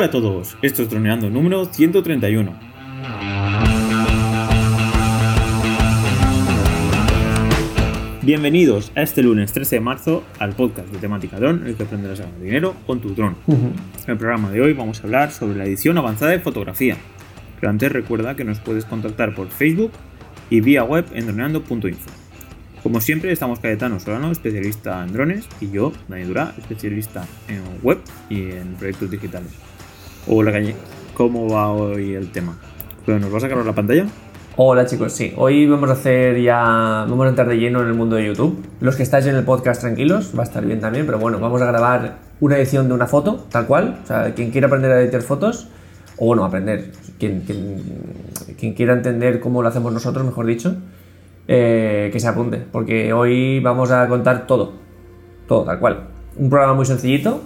Hola 0.00 0.08
a 0.08 0.12
todos, 0.12 0.56
esto 0.62 0.82
es 0.82 0.88
Droneando 0.88 1.28
número 1.28 1.66
131. 1.66 2.58
Bienvenidos 8.22 8.92
a 8.96 9.02
este 9.02 9.22
lunes 9.22 9.52
13 9.52 9.76
de 9.76 9.80
marzo 9.82 10.24
al 10.38 10.54
podcast 10.54 10.88
de 10.88 10.96
temática 10.96 11.38
dron, 11.38 11.66
el 11.66 11.74
que 11.74 11.82
aprenderás 11.82 12.20
a 12.20 12.22
ganar 12.22 12.40
dinero 12.40 12.74
con 12.86 13.02
tu 13.02 13.14
dron. 13.14 13.36
En 13.46 13.74
el 14.06 14.16
programa 14.16 14.50
de 14.50 14.62
hoy 14.62 14.72
vamos 14.72 15.00
a 15.00 15.02
hablar 15.02 15.32
sobre 15.32 15.58
la 15.58 15.66
edición 15.66 15.98
avanzada 15.98 16.30
de 16.30 16.40
fotografía. 16.40 16.96
Pero 17.60 17.68
antes 17.68 17.92
recuerda 17.92 18.36
que 18.36 18.44
nos 18.44 18.58
puedes 18.58 18.86
contactar 18.86 19.34
por 19.34 19.48
Facebook 19.50 19.92
y 20.48 20.62
vía 20.62 20.82
web 20.82 21.04
en 21.12 21.26
droneando.info. 21.26 22.10
Como 22.82 23.02
siempre, 23.02 23.32
estamos 23.32 23.60
Cayetano 23.60 24.00
Solano, 24.00 24.32
especialista 24.32 25.04
en 25.04 25.12
drones, 25.12 25.46
y 25.60 25.70
yo, 25.70 25.92
Dani 26.08 26.24
Durá, 26.24 26.54
especialista 26.56 27.26
en 27.48 27.60
web 27.82 27.98
y 28.30 28.52
en 28.52 28.76
proyectos 28.76 29.10
digitales. 29.10 29.52
Hola, 30.26 30.52
Cañe, 30.52 30.74
¿cómo 31.14 31.48
va 31.48 31.72
hoy 31.72 32.14
el 32.14 32.30
tema? 32.30 32.58
¿Nos 33.06 33.32
vas 33.32 33.42
a 33.42 33.48
cargar 33.48 33.64
la 33.64 33.74
pantalla? 33.74 34.06
Hola 34.56 34.84
chicos, 34.84 35.14
sí, 35.14 35.32
hoy 35.34 35.66
vamos 35.66 35.88
a 35.88 35.94
hacer 35.94 36.38
ya, 36.42 37.06
vamos 37.08 37.24
a 37.24 37.30
entrar 37.30 37.48
de 37.48 37.56
lleno 37.56 37.80
en 37.80 37.86
el 37.86 37.94
mundo 37.94 38.16
de 38.16 38.26
YouTube. 38.26 38.62
Los 38.80 38.96
que 38.96 39.02
estáis 39.02 39.24
en 39.24 39.34
el 39.34 39.44
podcast 39.44 39.80
tranquilos, 39.80 40.34
va 40.36 40.42
a 40.42 40.44
estar 40.44 40.62
bien 40.66 40.78
también, 40.78 41.06
pero 41.06 41.18
bueno, 41.18 41.40
vamos 41.40 41.62
a 41.62 41.64
grabar 41.64 42.18
una 42.38 42.58
edición 42.58 42.86
de 42.88 42.94
una 42.94 43.06
foto, 43.06 43.46
tal 43.50 43.66
cual. 43.66 43.98
O 44.04 44.06
sea, 44.06 44.34
quien 44.34 44.50
quiera 44.50 44.66
aprender 44.66 44.92
a 44.92 45.00
editar 45.00 45.22
fotos, 45.22 45.68
o 46.18 46.26
bueno, 46.26 46.44
aprender, 46.44 46.92
quien, 47.18 47.40
quien, 47.40 47.82
quien 48.58 48.74
quiera 48.74 48.92
entender 48.92 49.40
cómo 49.40 49.62
lo 49.62 49.68
hacemos 49.68 49.90
nosotros, 49.90 50.26
mejor 50.26 50.44
dicho, 50.44 50.76
eh, 51.48 52.10
que 52.12 52.20
se 52.20 52.28
apunte, 52.28 52.58
porque 52.70 53.14
hoy 53.14 53.60
vamos 53.60 53.90
a 53.90 54.06
contar 54.06 54.46
todo, 54.46 54.74
todo 55.48 55.64
tal 55.64 55.78
cual. 55.78 56.08
Un 56.36 56.50
programa 56.50 56.74
muy 56.74 56.84
sencillito, 56.84 57.40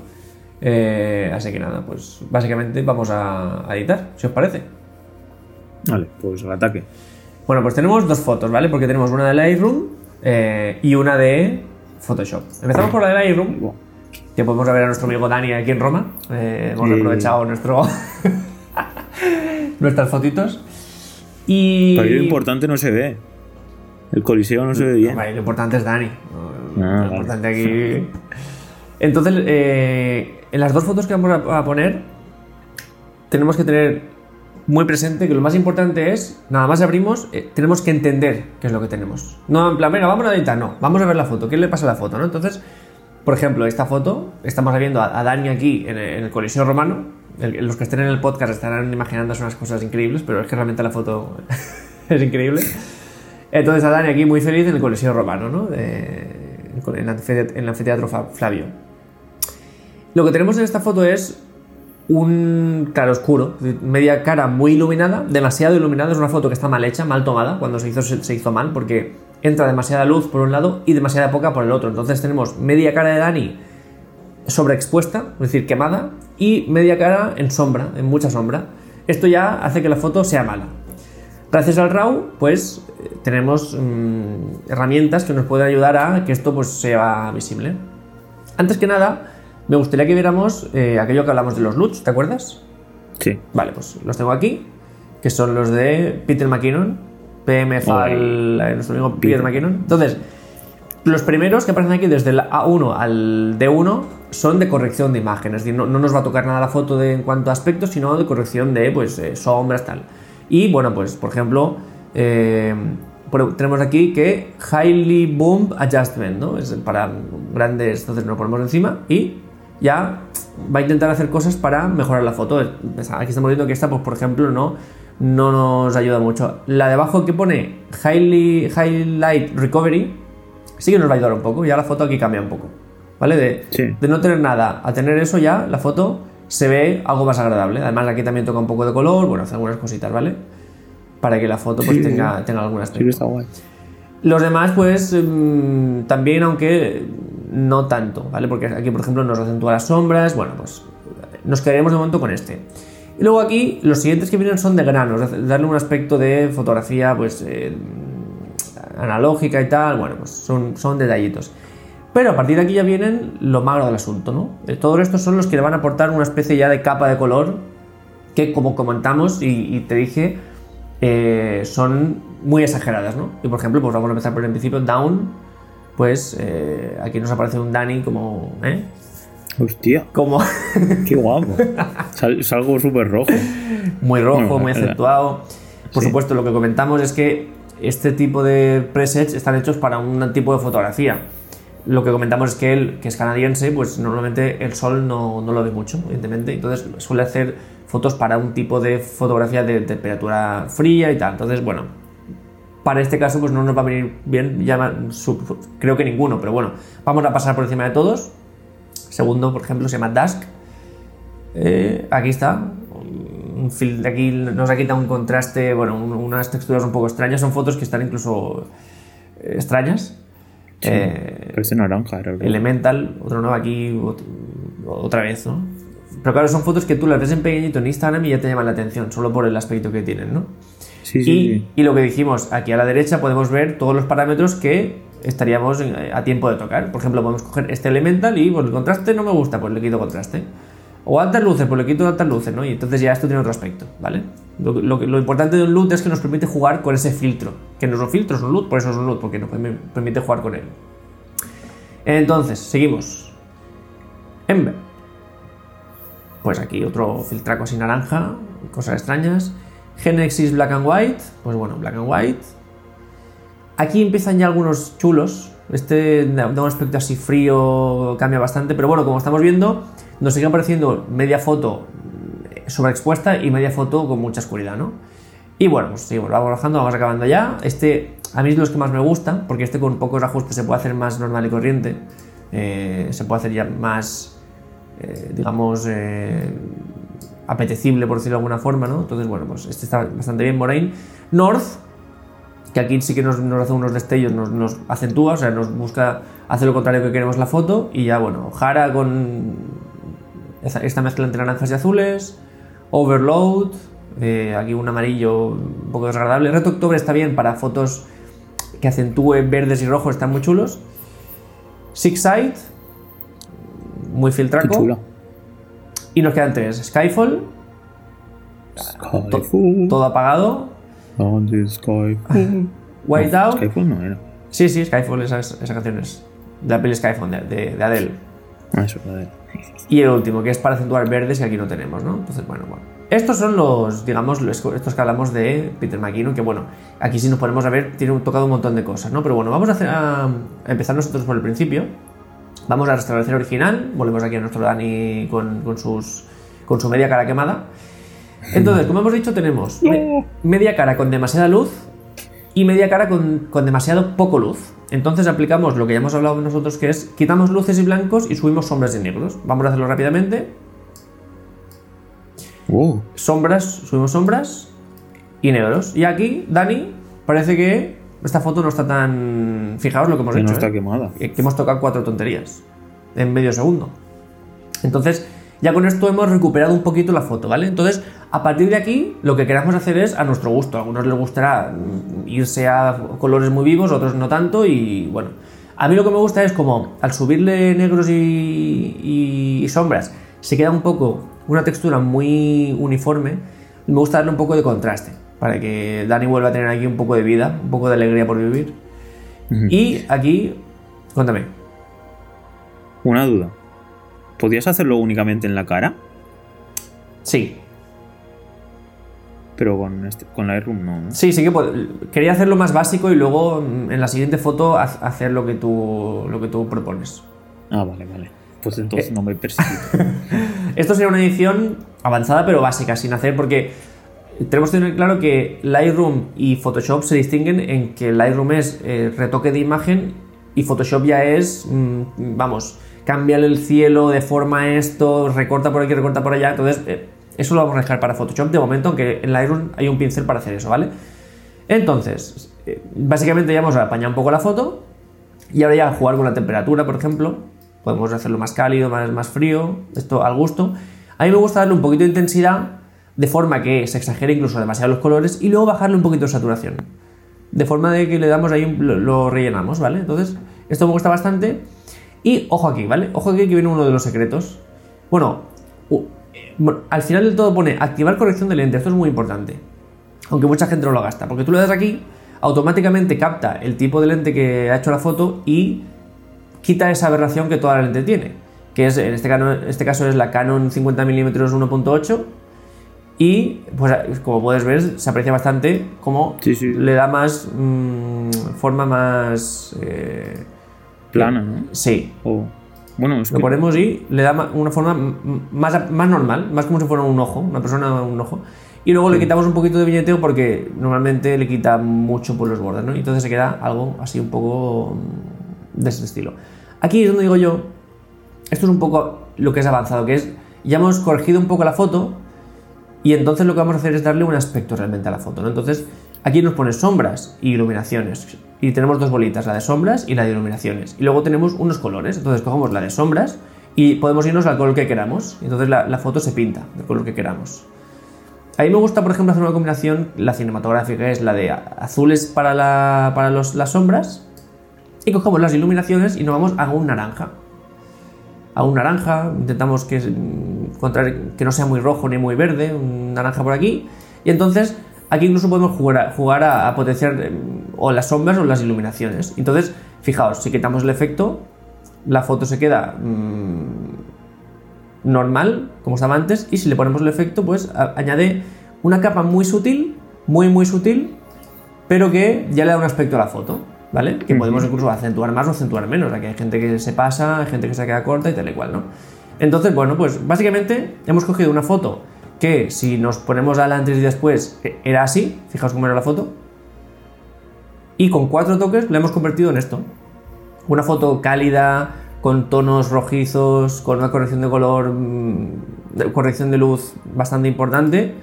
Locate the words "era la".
575.87-576.03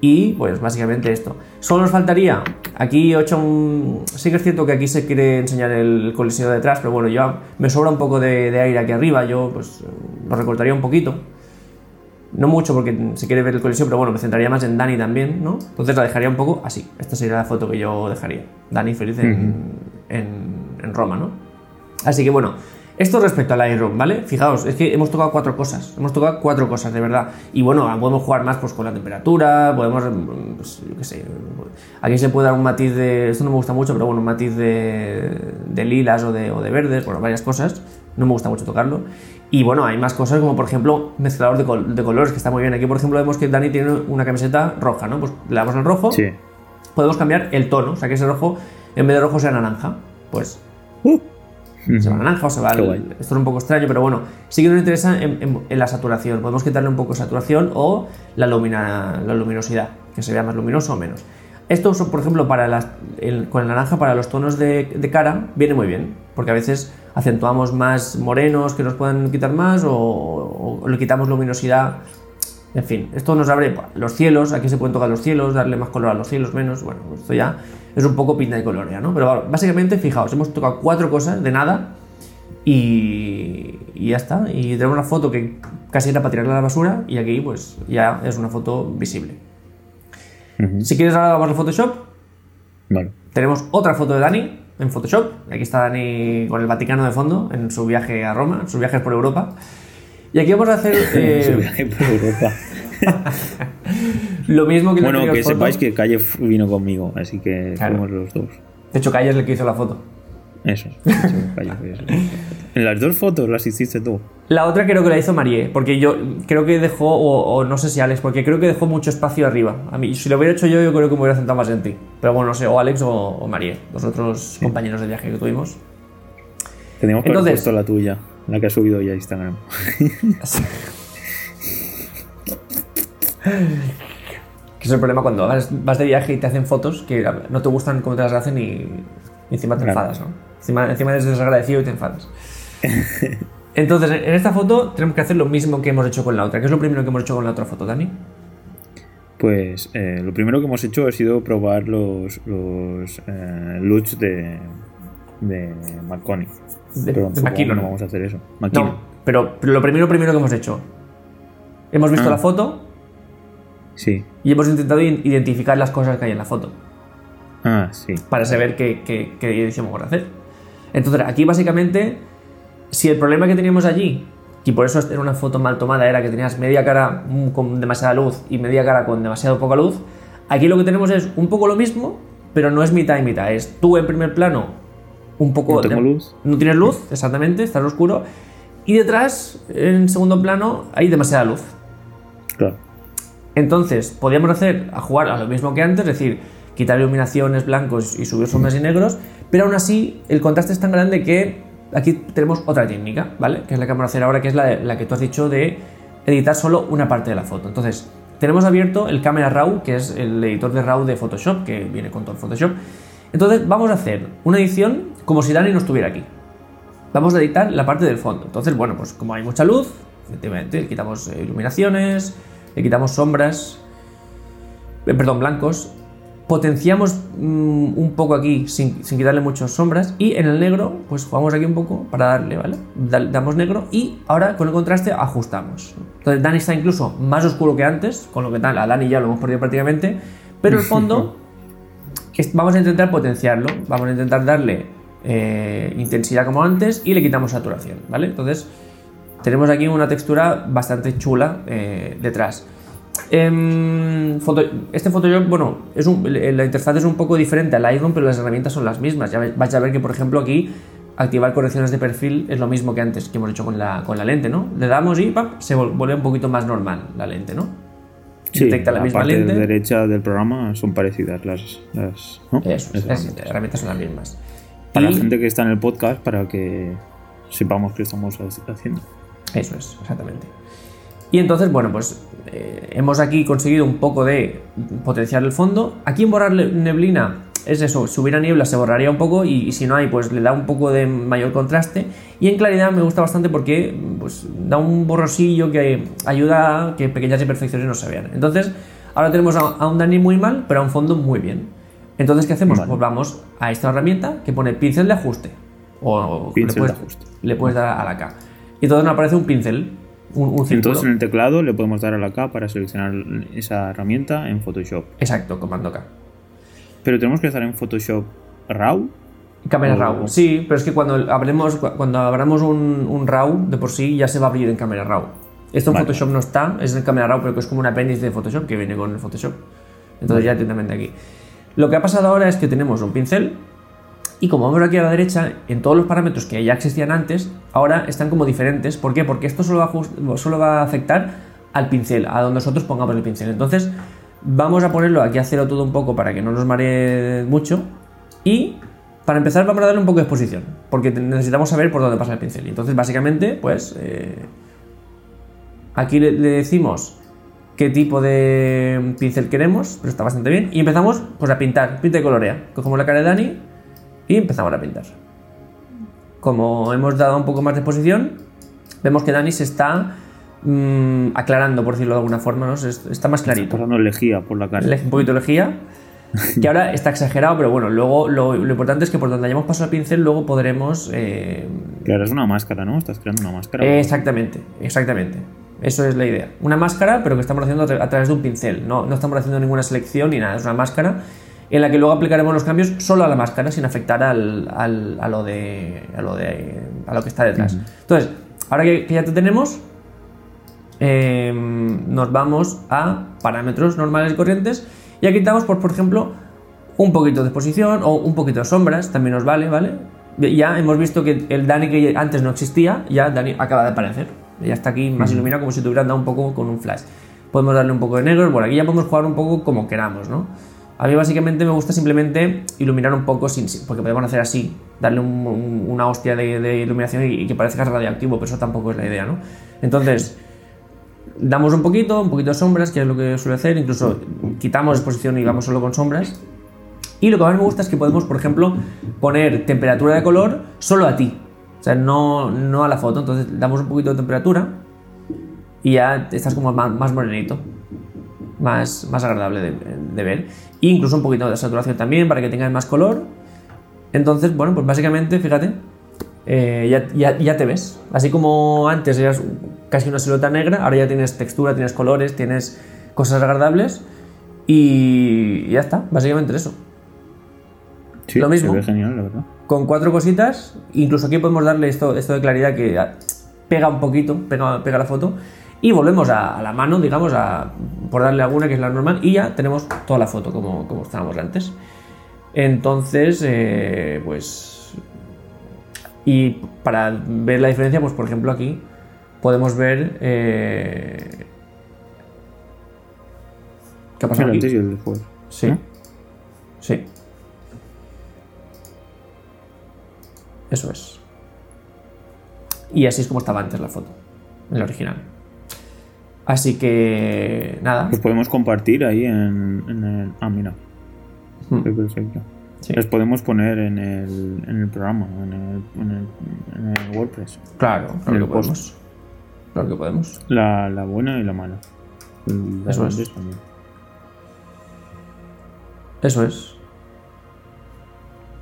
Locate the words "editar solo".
206.26-206.86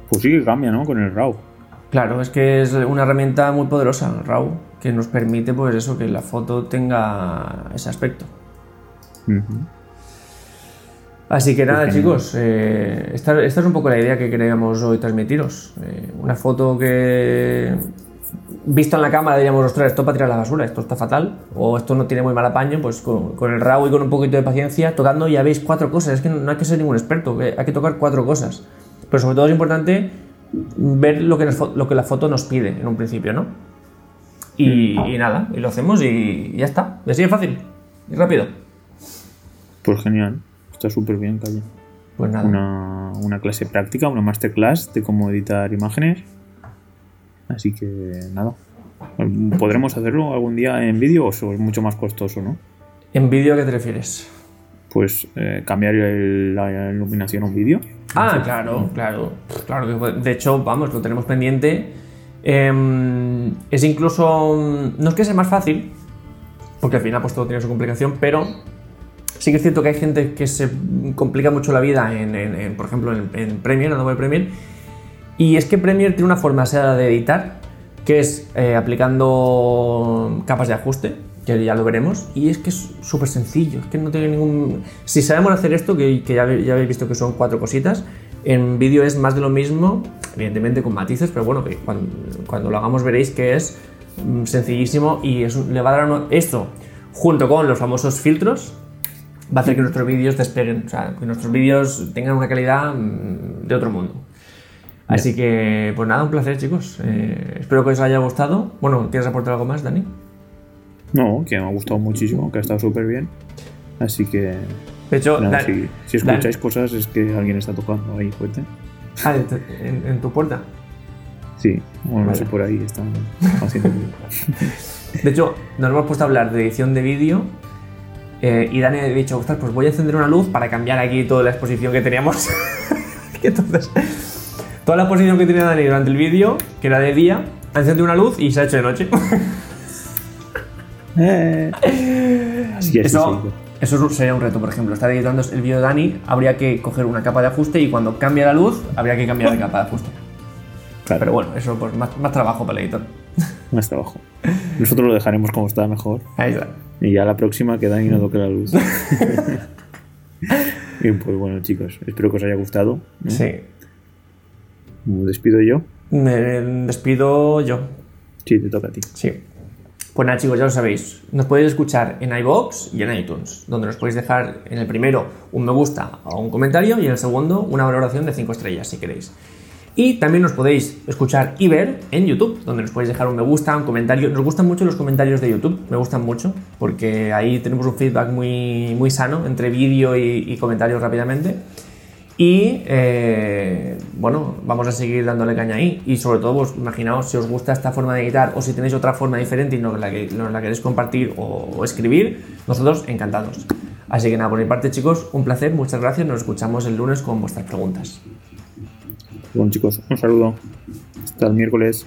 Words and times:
Pues 0.08 0.22
sí 0.22 0.30
que 0.30 0.42
cambia, 0.44 0.70
¿no? 0.72 0.84
Con 0.84 0.98
el 1.02 1.14
RAW. 1.14 1.36
Claro, 1.90 2.20
es 2.20 2.30
que 2.30 2.62
es 2.62 2.72
una 2.72 3.02
herramienta 3.02 3.52
muy 3.52 3.66
poderosa, 3.66 4.22
RAW, 4.24 4.52
que 4.84 4.92
nos 4.92 5.06
permite, 5.06 5.54
pues 5.54 5.74
eso, 5.74 5.96
que 5.96 6.06
la 6.06 6.20
foto 6.20 6.64
tenga 6.64 7.70
ese 7.74 7.88
aspecto. 7.88 8.26
Así 11.30 11.56
que 11.56 11.64
nada, 11.64 11.86
chicos, 11.90 12.34
eh, 12.36 13.12
esta, 13.14 13.42
esta 13.42 13.60
es 13.60 13.66
un 13.66 13.72
poco 13.72 13.88
la 13.88 13.98
idea 13.98 14.18
que 14.18 14.28
queríamos 14.28 14.82
hoy 14.82 14.98
transmitiros. 14.98 15.72
Eh, 15.82 16.12
una 16.20 16.34
foto 16.36 16.76
que 16.78 17.74
visto 18.66 18.96
en 18.96 19.02
la 19.02 19.10
cámara 19.10 19.38
diríamos, 19.38 19.64
ostras, 19.64 19.86
esto 19.86 20.04
para 20.04 20.12
tirar 20.18 20.28
la 20.28 20.36
basura, 20.36 20.66
esto 20.66 20.82
está 20.82 20.96
fatal, 20.96 21.38
o 21.54 21.78
esto 21.78 21.94
no 21.94 22.04
tiene 22.06 22.22
muy 22.22 22.34
mal 22.34 22.44
apaño, 22.44 22.78
pues 22.82 23.00
con, 23.00 23.36
con 23.36 23.54
el 23.54 23.62
RAW 23.62 23.86
y 23.86 23.90
con 23.90 24.02
un 24.02 24.10
poquito 24.10 24.36
de 24.36 24.42
paciencia, 24.42 24.94
tocando 24.94 25.26
ya 25.28 25.42
veis 25.42 25.60
cuatro 25.60 25.90
cosas, 25.90 26.12
es 26.14 26.20
que 26.20 26.28
no 26.28 26.50
hay 26.50 26.58
que 26.58 26.66
ser 26.66 26.76
ningún 26.76 26.94
experto, 26.96 27.38
que 27.38 27.54
hay 27.56 27.64
que 27.64 27.72
tocar 27.72 27.96
cuatro 27.96 28.26
cosas. 28.26 28.62
Pero 29.08 29.18
sobre 29.18 29.34
todo 29.34 29.46
es 29.46 29.52
importante 29.52 30.10
ver 30.52 31.22
lo 31.22 31.38
que, 31.38 31.46
nos- 31.46 31.74
lo 31.74 31.88
que 31.88 31.94
la 31.94 32.02
foto 32.02 32.28
nos 32.28 32.44
pide 32.44 32.68
en 32.78 32.86
un 32.86 32.96
principio, 32.96 33.32
¿no? 33.32 33.46
Y, 34.56 34.98
y 34.98 35.18
nada, 35.18 35.48
y 35.52 35.58
lo 35.60 35.68
hacemos 35.68 36.00
y 36.02 36.52
ya 36.56 36.64
está, 36.66 37.00
así 37.06 37.22
es 37.22 37.30
fácil, 37.30 37.58
y 38.10 38.14
rápido. 38.14 38.46
Pues 39.82 40.00
genial. 40.02 40.40
Está 40.72 40.88
súper 40.90 41.16
bien, 41.16 41.38
Calle. 41.38 41.60
Pues 42.16 42.30
nada. 42.30 42.46
Una, 42.48 43.12
una 43.22 43.40
clase 43.40 43.66
práctica, 43.66 44.08
una 44.08 44.20
masterclass 44.20 44.92
de 44.94 45.02
cómo 45.02 45.30
editar 45.30 45.72
imágenes. 45.72 46.22
Así 47.48 47.72
que 47.72 48.20
nada. 48.32 48.52
¿Podremos 49.58 49.96
hacerlo 49.96 50.32
algún 50.32 50.56
día 50.56 50.84
en 50.86 50.98
vídeo 51.00 51.26
o 51.26 51.28
es 51.30 51.42
mucho 51.58 51.82
más 51.82 51.96
costoso, 51.96 52.40
no? 52.40 52.56
¿En 53.12 53.28
vídeo 53.30 53.54
a 53.54 53.56
qué 53.56 53.64
te 53.64 53.70
refieres? 53.72 54.30
Pues 54.92 55.26
eh, 55.36 55.62
cambiar 55.66 55.94
el- 55.96 56.54
la 56.54 56.90
iluminación 56.92 57.42
a 57.42 57.46
un 57.46 57.54
vídeo. 57.54 57.80
Ah, 58.14 58.40
claro, 58.44 58.90
claro. 58.94 59.32
Claro 59.66 60.00
que. 60.00 60.20
De 60.20 60.30
hecho, 60.30 60.62
vamos, 60.62 60.94
lo 60.94 61.00
tenemos 61.00 61.24
pendiente. 61.24 61.92
Em, 62.44 63.54
es 63.70 63.82
incluso. 63.82 64.92
No 64.96 65.08
es 65.08 65.14
que 65.14 65.24
sea 65.24 65.34
más 65.34 65.48
fácil, 65.48 65.92
porque 66.80 66.96
al 66.96 67.02
final 67.02 67.22
pues 67.22 67.34
todo 67.34 67.46
tiene 67.46 67.62
su 67.62 67.68
complicación, 67.68 68.14
pero 68.20 68.46
sí 69.38 69.50
que 69.50 69.56
es 69.56 69.62
cierto 69.62 69.82
que 69.82 69.88
hay 69.88 69.94
gente 69.94 70.34
que 70.34 70.46
se 70.46 70.70
complica 71.14 71.50
mucho 71.50 71.72
la 71.72 71.80
vida 71.80 72.12
en, 72.12 72.76
por 72.76 72.86
ejemplo, 72.86 73.12
en, 73.12 73.30
en 73.32 73.56
Premiere, 73.56 73.94
en 73.94 74.00
Adobe 74.00 74.16
Premiere. 74.16 74.50
Y 75.38 75.56
es 75.56 75.64
que 75.64 75.78
Premiere 75.78 76.14
tiene 76.14 76.26
una 76.26 76.36
forma 76.36 76.66
sencilla 76.66 76.94
de 76.94 77.08
editar, 77.08 77.56
que 78.04 78.20
es 78.20 78.48
eh, 78.54 78.76
aplicando 78.76 80.42
capas 80.46 80.68
de 80.68 80.74
ajuste, 80.74 81.16
que 81.44 81.64
ya 81.64 81.74
lo 81.74 81.84
veremos, 81.84 82.28
y 82.34 82.50
es 82.50 82.58
que 82.58 82.70
es 82.70 82.90
súper 83.00 83.28
sencillo, 83.28 83.80
es 83.80 83.86
que 83.86 83.98
no 83.98 84.10
tiene 84.10 84.28
ningún... 84.28 84.82
Si 85.04 85.22
sabemos 85.22 85.52
hacer 85.52 85.72
esto, 85.72 85.96
que, 85.96 86.22
ya 86.22 86.42
habéis 86.42 86.88
visto 86.88 87.08
que 87.08 87.14
son 87.14 87.32
cuatro 87.32 87.58
cositas, 87.58 88.04
en 88.44 88.78
vídeo 88.78 89.02
es 89.04 89.18
más 89.18 89.34
de 89.34 89.40
lo 89.40 89.50
mismo, 89.50 90.02
evidentemente 90.34 90.82
con 90.82 90.94
matices, 90.94 91.30
pero 91.30 91.44
bueno, 91.44 91.64
que 91.64 91.76
cuando, 91.76 92.06
cuando 92.46 92.70
lo 92.70 92.78
hagamos 92.78 93.02
veréis 93.02 93.30
que 93.30 93.54
es 93.54 93.78
mm, 94.24 94.44
sencillísimo 94.44 95.20
y 95.22 95.42
es 95.42 95.56
le 95.56 95.80
va 95.80 95.90
a 95.90 96.06
dar 96.06 96.26
esto, 96.30 96.66
junto 97.12 97.48
con 97.48 97.68
los 97.68 97.78
famosos 97.78 98.20
filtros, 98.20 98.74
va 99.54 99.60
a 99.60 99.62
hacer 99.62 99.76
que 99.76 99.82
nuestros 99.82 100.06
vídeos 100.06 100.36
despeguen, 100.36 100.84
o 100.86 100.88
sea, 100.88 101.14
que 101.18 101.26
nuestros 101.26 101.52
vídeos 101.52 102.10
tengan 102.12 102.36
una 102.36 102.48
calidad 102.48 102.94
mm, 102.94 103.66
de 103.66 103.74
otro 103.74 103.90
mundo. 103.90 104.14
Así 105.06 105.36
que, 105.36 105.92
pues 105.94 106.08
nada, 106.08 106.24
un 106.24 106.30
placer, 106.30 106.56
chicos. 106.56 106.98
Eh, 107.04 107.58
espero 107.60 107.84
que 107.84 107.90
os 107.90 108.00
haya 108.00 108.18
gustado. 108.18 108.72
Bueno, 108.80 109.08
¿quieres 109.10 109.26
aportar 109.28 109.52
algo 109.52 109.66
más, 109.66 109.82
Dani? 109.82 110.02
No, 111.12 111.44
que 111.46 111.58
me 111.58 111.66
ha 111.66 111.70
gustado 111.70 112.00
muchísimo, 112.00 112.50
que 112.50 112.58
ha 112.58 112.60
estado 112.62 112.80
súper 112.80 113.06
bien. 113.06 113.28
Así 114.00 114.24
que 114.24 114.54
De 115.10 115.16
hecho, 115.18 115.40
nada, 115.40 115.58
Dan- 115.58 115.66
si, 115.66 116.18
si 116.18 116.18
Dan- 116.24 116.36
escucháis 116.36 116.56
cosas 116.58 116.92
es 116.92 117.06
que 117.06 117.34
alguien 117.36 117.58
está 117.58 117.72
tocando 117.72 118.16
ahí 118.18 118.30
fuerte. 118.32 118.62
Ah, 119.24 119.36
en, 119.36 119.44
tu- 119.46 119.58
en- 120.08 120.20
tu 120.20 120.32
puerta. 120.32 120.60
Sí, 121.58 121.80
bueno, 122.04 122.20
no 122.22 122.26
Vale. 122.26 122.38
sé 122.38 122.44
por 122.46 122.62
ahí 122.62 122.82
están 122.84 123.10
haciendo. 123.62 123.90
De 125.22 125.30
hecho, 125.30 125.54
nos 125.78 125.90
hemos 125.90 126.06
puesto 126.06 126.24
a 126.24 126.26
hablar 126.26 126.52
de 126.52 126.62
edición 126.62 126.92
de 126.94 127.02
vídeo 127.02 127.42
eh, 128.42 128.68
y 128.70 128.80
Dani 128.80 128.98
ha 128.98 129.04
dicho, 129.04 129.38
ostras, 129.38 129.58
pues 129.60 129.72
voy 129.72 129.86
a 129.86 129.90
encender 129.90 130.16
una 130.16 130.26
luz 130.26 130.48
para 130.48 130.68
cambiar 130.68 130.98
aquí 130.98 131.24
toda 131.24 131.42
la 131.44 131.50
exposición 131.50 131.92
que 131.92 132.00
teníamos. 132.02 132.48
Y 133.42 133.46
entonces, 133.48 133.90
toda 134.86 134.96
la 134.96 135.02
exposición 135.04 135.36
que 135.38 135.44
tenía 135.46 135.64
Dani 135.64 135.84
durante 135.84 136.10
el 136.10 136.16
vídeo, 136.16 136.56
que 136.80 136.86
era 136.88 136.98
de 136.98 137.12
día, 137.14 137.44
ha 137.74 137.78
encendido 137.80 138.04
una 138.04 138.14
luz 138.16 138.36
y 138.38 138.50
se 138.50 138.60
ha 138.60 138.64
hecho 138.64 138.76
de 138.78 138.82
noche. 138.82 139.08
Así 142.76 142.98
es, 142.98 143.06
Eso, 143.06 143.42
eso 143.80 144.08
sería 144.10 144.34
un 144.34 144.40
reto, 144.40 144.60
por 144.60 144.68
ejemplo. 144.68 144.94
Estar 144.94 145.10
editando 145.10 145.42
el 145.52 145.60
vídeo 145.60 145.76
de 145.76 145.82
Dani, 145.82 146.20
habría 146.26 146.56
que 146.56 146.80
coger 146.80 147.06
una 147.06 147.22
capa 147.22 147.40
de 147.42 147.48
ajuste 147.48 147.80
y 147.80 147.90
cuando 147.90 148.18
cambia 148.18 148.46
la 148.46 148.54
luz, 148.54 148.82
habría 148.96 149.16
que 149.16 149.26
cambiar 149.26 149.52
la 149.52 149.58
capa 149.58 149.82
de 149.82 149.88
ajuste. 149.88 150.08
Claro, 151.04 151.20
Pero 151.20 151.32
bueno, 151.32 151.56
eso 151.56 151.76
pues 151.78 151.94
más, 151.94 152.16
más 152.18 152.32
trabajo 152.32 152.66
para 152.66 152.78
el 152.78 152.84
editor. 152.86 153.02
más 153.72 153.88
trabajo. 153.88 154.20
Nosotros 154.78 155.08
lo 155.08 155.14
dejaremos 155.14 155.50
como 155.50 155.66
está 155.66 155.86
mejor. 155.86 156.20
Ahí 156.36 156.52
está. 156.52 156.68
Y 157.00 157.12
ya 157.12 157.24
la 157.24 157.36
próxima 157.36 157.78
que 157.78 157.88
Dani 157.88 158.08
no 158.08 158.18
toque 158.18 158.38
la 158.38 158.48
luz. 158.48 158.72
y 161.00 161.12
pues 161.12 161.36
bueno, 161.36 161.60
chicos, 161.60 161.98
espero 162.06 162.30
que 162.30 162.36
os 162.36 162.42
haya 162.42 162.54
gustado. 162.54 163.00
¿no? 163.20 163.30
Sí. 163.30 163.52
Me 165.04 165.24
despido 165.24 165.60
yo. 165.60 165.82
Me 166.10 166.32
despido 166.86 167.60
yo. 167.60 167.80
Sí, 168.46 168.58
te 168.58 168.68
toca 168.70 168.88
a 168.88 168.90
ti. 168.90 169.00
Sí. 169.14 169.32
Pues 170.14 170.26
nada, 170.26 170.38
chicos, 170.38 170.56
ya 170.56 170.64
lo 170.64 170.70
sabéis. 170.70 171.22
Nos 171.32 171.46
podéis 171.46 171.72
escuchar 171.72 172.18
en 172.20 172.32
iBox 172.36 172.94
y 172.94 173.02
en 173.02 173.12
iTunes, 173.16 173.64
donde 173.66 173.88
nos 173.88 173.96
podéis 173.96 174.14
dejar 174.14 174.60
en 174.66 174.78
el 174.78 174.86
primero 174.86 175.26
un 175.50 175.64
me 175.64 175.72
gusta 175.72 176.20
o 176.22 176.38
un 176.38 176.50
comentario 176.50 177.00
y 177.00 177.06
en 177.06 177.10
el 177.10 177.18
segundo 177.18 177.62
una 177.62 177.82
valoración 177.82 178.24
de 178.24 178.32
5 178.32 178.52
estrellas, 178.52 178.86
si 178.86 178.98
queréis. 178.98 179.32
Y 179.96 180.20
también 180.20 180.42
nos 180.42 180.52
podéis 180.52 180.98
escuchar 181.08 181.56
y 181.58 181.66
ver 181.66 181.98
en 182.12 182.26
YouTube, 182.26 182.62
donde 182.64 182.82
nos 182.82 182.92
podéis 182.92 183.08
dejar 183.08 183.26
un 183.26 183.34
me 183.34 183.42
gusta, 183.42 183.76
un 183.76 183.82
comentario. 183.82 184.28
Nos 184.28 184.44
gustan 184.44 184.66
mucho 184.66 184.84
los 184.84 184.94
comentarios 184.94 185.40
de 185.40 185.50
YouTube, 185.50 185.80
me 185.90 185.96
gustan 185.96 186.24
mucho, 186.24 186.54
porque 186.78 187.32
ahí 187.32 187.58
tenemos 187.58 187.84
un 187.84 187.96
feedback 187.96 188.30
muy, 188.30 188.94
muy 188.96 189.10
sano 189.10 189.44
entre 189.46 189.68
vídeo 189.68 190.16
y, 190.16 190.44
y 190.46 190.56
comentarios 190.58 191.02
rápidamente. 191.02 191.56
Y 192.36 192.82
eh, 192.86 193.96
bueno, 194.18 194.56
vamos 194.64 194.88
a 194.88 194.92
seguir 194.92 195.24
dándole 195.24 195.54
caña 195.54 195.76
ahí. 195.76 196.02
Y 196.04 196.16
sobre 196.16 196.40
todo, 196.40 196.54
pues, 196.58 196.74
imaginaos 196.76 197.30
si 197.30 197.36
os 197.36 197.46
gusta 197.46 197.72
esta 197.72 197.92
forma 197.92 198.14
de 198.14 198.22
editar 198.24 198.52
o 198.56 198.62
si 198.62 198.72
tenéis 198.72 198.92
otra 198.94 199.14
forma 199.14 199.36
diferente 199.38 199.76
y 199.76 199.78
nos 199.78 199.98
la, 200.00 200.10
que- 200.10 200.28
nos 200.36 200.50
la 200.50 200.60
queréis 200.60 200.80
compartir 200.80 201.32
o, 201.36 201.70
o 201.76 201.84
escribir, 201.84 202.44
nosotros 202.66 203.04
encantados. 203.06 203.66
Así 204.08 204.30
que 204.30 204.36
nada, 204.36 204.50
por 204.50 204.58
mi 204.58 204.64
parte, 204.64 204.90
chicos, 204.90 205.28
un 205.32 205.44
placer, 205.44 205.72
muchas 205.72 206.00
gracias. 206.00 206.26
Nos 206.26 206.38
escuchamos 206.38 206.86
el 206.86 206.96
lunes 206.96 207.22
con 207.22 207.40
vuestras 207.40 207.66
preguntas. 207.66 208.20
Bueno, 209.54 209.70
chicos, 209.70 210.00
un 210.10 210.16
saludo. 210.16 210.54
Hasta 211.22 211.46
el 211.46 211.54
miércoles. 211.54 212.04